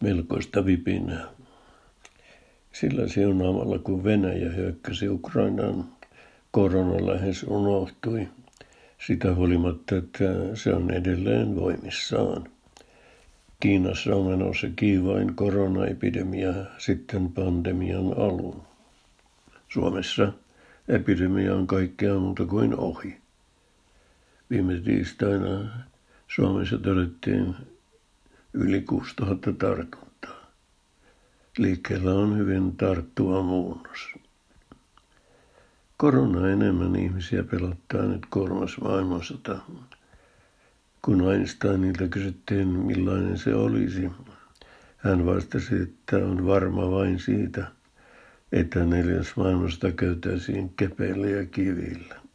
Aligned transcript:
melkoista 0.00 0.66
vipinää. 0.66 1.26
Sillä 2.72 3.08
siunaamalla, 3.08 3.78
kun 3.78 4.04
Venäjä 4.04 4.50
hyökkäsi 4.50 5.08
Ukrainaan, 5.08 5.84
korona 6.50 7.06
lähes 7.06 7.42
unohtui. 7.42 8.28
Sitä 9.06 9.34
huolimatta, 9.34 9.96
että 9.96 10.24
se 10.54 10.74
on 10.74 10.90
edelleen 10.90 11.56
voimissaan. 11.56 12.48
Kiinassa 13.60 14.16
on 14.16 14.26
menossa 14.26 14.66
kiivain 14.76 15.34
koronaepidemia 15.34 16.54
sitten 16.78 17.32
pandemian 17.32 18.18
alun. 18.18 18.62
Suomessa 19.68 20.32
epidemia 20.88 21.54
on 21.54 21.66
kaikkea 21.66 22.14
muuta 22.14 22.46
kuin 22.46 22.76
ohi. 22.76 23.16
Viime 24.50 24.80
tiistaina 24.80 25.68
Suomessa 26.28 26.78
todettiin 26.78 27.54
yli 28.56 28.80
6000 28.80 29.52
tartuntaa. 29.52 30.50
Liikkeellä 31.58 32.14
on 32.14 32.38
hyvin 32.38 32.76
tarttuva 32.76 33.42
muunnos. 33.42 34.08
Korona 35.96 36.48
enemmän 36.48 36.96
ihmisiä 36.96 37.44
pelottaa 37.44 38.02
nyt 38.02 38.26
kolmas 38.30 38.80
maailmansota. 38.80 39.58
Kun 41.02 41.32
Einsteinilta 41.32 42.08
kysyttiin, 42.08 42.68
millainen 42.68 43.38
se 43.38 43.54
olisi, 43.54 44.10
hän 44.96 45.26
vastasi, 45.26 45.74
että 45.82 46.16
on 46.16 46.46
varma 46.46 46.90
vain 46.90 47.18
siitä, 47.18 47.66
että 48.52 48.84
neljäs 48.84 49.36
maailmasta 49.36 49.92
käytäisiin 49.92 50.72
kepeillä 50.76 51.26
ja 51.26 51.46
kivillä. 51.46 52.25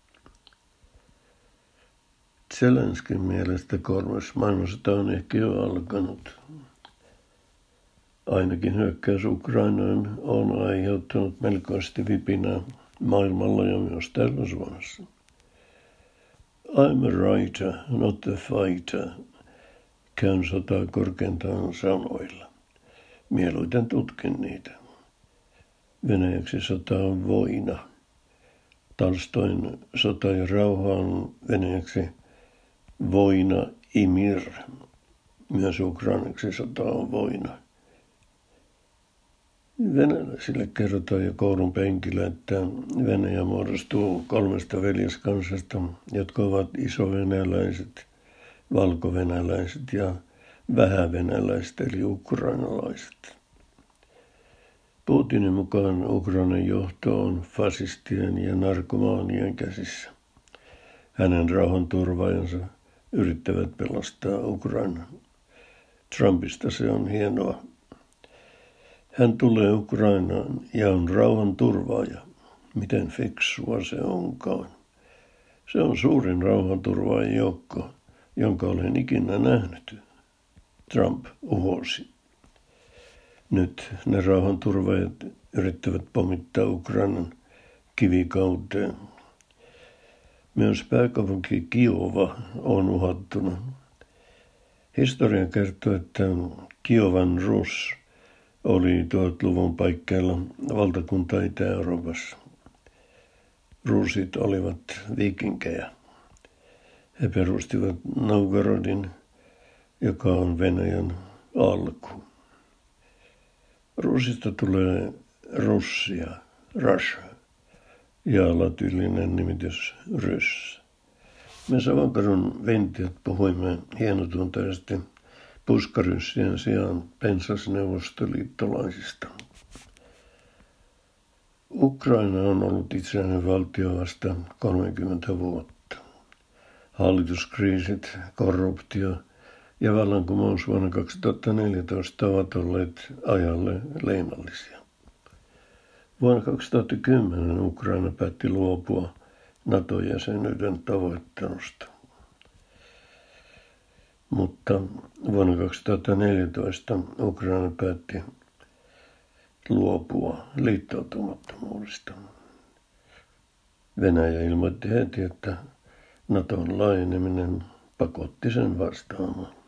Zelenskin 2.60 3.22
mielestä 3.22 3.78
kolmas 3.78 4.36
maailmansota 4.36 4.92
on 4.92 5.14
ehkä 5.14 5.38
jo 5.38 5.64
alkanut. 5.64 6.40
Ainakin 8.26 8.76
hyökkäys 8.76 9.26
Ukrainaan 9.26 10.20
on 10.22 10.68
aiheuttanut 10.68 11.42
melkoisesti 11.42 12.06
vipinää 12.06 12.60
maailmalla 13.00 13.66
ja 13.66 13.78
myös 13.78 14.10
täällä 14.10 14.48
Suomessa. 14.48 15.04
I'm 16.70 17.06
a 17.08 17.12
writer, 17.18 17.74
not 17.90 18.28
a 18.28 18.36
fighter, 18.36 19.08
käyn 20.16 20.46
sotaa 20.46 20.86
korkeintaan 20.86 21.74
sanoilla. 21.74 22.52
Mieluiten 23.30 23.86
tutkin 23.86 24.42
niitä. 24.42 24.72
Venäjäksi 26.08 26.62
sota 26.62 26.98
on 26.98 27.28
voina. 27.28 27.80
Talstoin 28.98 29.80
sota 29.96 30.28
ja 30.28 30.48
rauha 30.48 30.94
on 30.94 31.36
venäjäksi 31.50 32.10
voina 33.12 33.68
imir. 33.96 34.42
Myös 35.50 35.80
ukrainaksi 35.80 36.52
sota 36.52 36.84
on 36.84 37.12
voina. 37.12 37.58
Venäläisille 39.96 40.70
kerrotaan 40.78 41.26
jo 41.26 41.34
koulun 41.36 41.74
penkillä, 41.74 42.26
että 42.26 42.56
Venäjä 43.06 43.44
muodostuu 43.44 44.24
kolmesta 44.28 44.82
veljeskansasta, 44.82 45.82
jotka 46.12 46.44
ovat 46.44 46.70
isovenäläiset, 46.78 48.06
valkovenäläiset 48.74 49.94
ja 49.94 50.16
vähävenäläiset 50.76 51.82
eli 51.82 52.04
ukrainalaiset. 52.04 53.38
Putinin 55.06 55.54
mukaan 55.54 56.12
Ukrainan 56.12 56.66
johto 56.66 57.24
on 57.24 57.42
fasistien 57.42 58.38
ja 58.38 58.56
narkomaanien 58.56 59.56
käsissä. 59.56 60.10
Hänen 61.14 61.50
rauhanturvaajansa 61.50 62.58
yrittävät 63.12 63.78
pelastaa 63.78 64.38
Ukrainan. 64.48 65.08
Trumpista 66.18 66.72
se 66.72 66.90
on 66.90 67.08
hienoa. 67.08 67.62
Hän 69.12 69.38
tulee 69.38 69.74
Ukrainaan 69.74 70.62
ja 70.74 70.90
on 70.90 71.10
rauhan 71.10 71.56
turvaaja. 71.56 72.22
Miten 72.76 73.08
fiksua 73.08 73.84
se 73.84 74.02
onkaan. 74.02 74.70
Se 75.72 75.82
on 75.82 75.98
suurin 75.98 76.42
rauhanturvaajan 76.42 77.36
joukko, 77.36 77.90
jonka 78.36 78.68
olen 78.68 78.96
ikinä 78.96 79.40
nähnyt. 79.40 79.96
Trump 80.92 81.26
uhosi. 81.42 82.10
Nyt 83.50 83.94
ne 84.06 84.22
rauhanturvaajat 84.22 85.26
yrittävät 85.54 86.02
pommittaa 86.14 86.66
Ukrainan 86.66 87.34
kivikauteen. 87.96 88.94
Myös 90.56 90.84
pääkaupunki 90.84 91.68
Kiova 91.70 92.36
on 92.60 92.90
uhattuna. 92.90 93.58
Historia 94.98 95.46
kertoo, 95.46 95.96
että 95.96 96.24
Kiovan 96.84 97.42
Rus 97.42 97.94
oli 98.64 99.06
tuot 99.10 99.44
luvun 99.44 99.76
paikkeilla 99.78 100.38
valtakunta 100.76 101.42
Itä-Euroopassa. 101.42 102.38
Ruusit 103.86 104.36
olivat 104.36 105.00
viikinkejä. 105.18 105.92
He 107.22 107.30
perustivat 107.30 107.96
Novgorodin, 108.16 109.10
joka 110.02 110.30
on 110.30 110.60
Venäjän 110.60 111.18
alku. 111.56 112.24
Ruusista 113.98 114.52
tulee 114.52 115.14
Russia, 115.54 116.28
Russia 116.76 117.31
ja 118.26 118.60
latyylinen 118.60 119.36
nimitys 119.36 119.96
Ryss. 120.18 120.82
Me 121.70 121.82
Savankarun 121.82 122.66
ventijät 122.66 123.14
puhuimme 123.24 123.78
hienotunteisesti 124.00 125.00
puskaryssien 125.66 126.60
sijaan 126.60 127.04
pensasneuvostoliittolaisista. 127.20 129.28
Ukraina 131.74 132.42
on 132.42 132.64
ollut 132.64 132.94
itsenäinen 132.94 133.46
valtio 133.46 133.98
vasta 133.98 134.36
30 134.60 135.40
vuotta. 135.40 135.98
Hallituskriisit, 136.92 138.18
korruptio 138.36 139.16
ja 139.80 139.94
vallankumous 139.94 140.68
vuonna 140.68 140.90
2014 140.90 142.28
ovat 142.28 142.56
olleet 142.56 143.14
ajalle 143.28 143.82
leimallisia. 144.04 144.81
Vuonna 146.22 146.42
2010 146.44 147.60
Ukraina 147.60 148.12
päätti 148.12 148.50
luopua 148.50 149.14
NATO-jäsenyyden 149.66 150.80
tavoittelusta 150.84 151.86
mutta 154.32 154.82
vuonna 155.32 155.58
2014 155.58 157.00
Ukraina 157.20 157.72
päätti 157.78 158.24
luopua 159.70 160.46
liittoutumattomuudesta. 160.56 162.14
Venäjä 164.02 164.42
ilmoitti 164.42 164.90
heti, 164.90 165.22
että 165.22 165.58
Naton 166.28 166.78
laajeneminen 166.80 167.64
pakotti 167.98 168.52
sen 168.52 168.80
vastaamaan. 168.80 169.61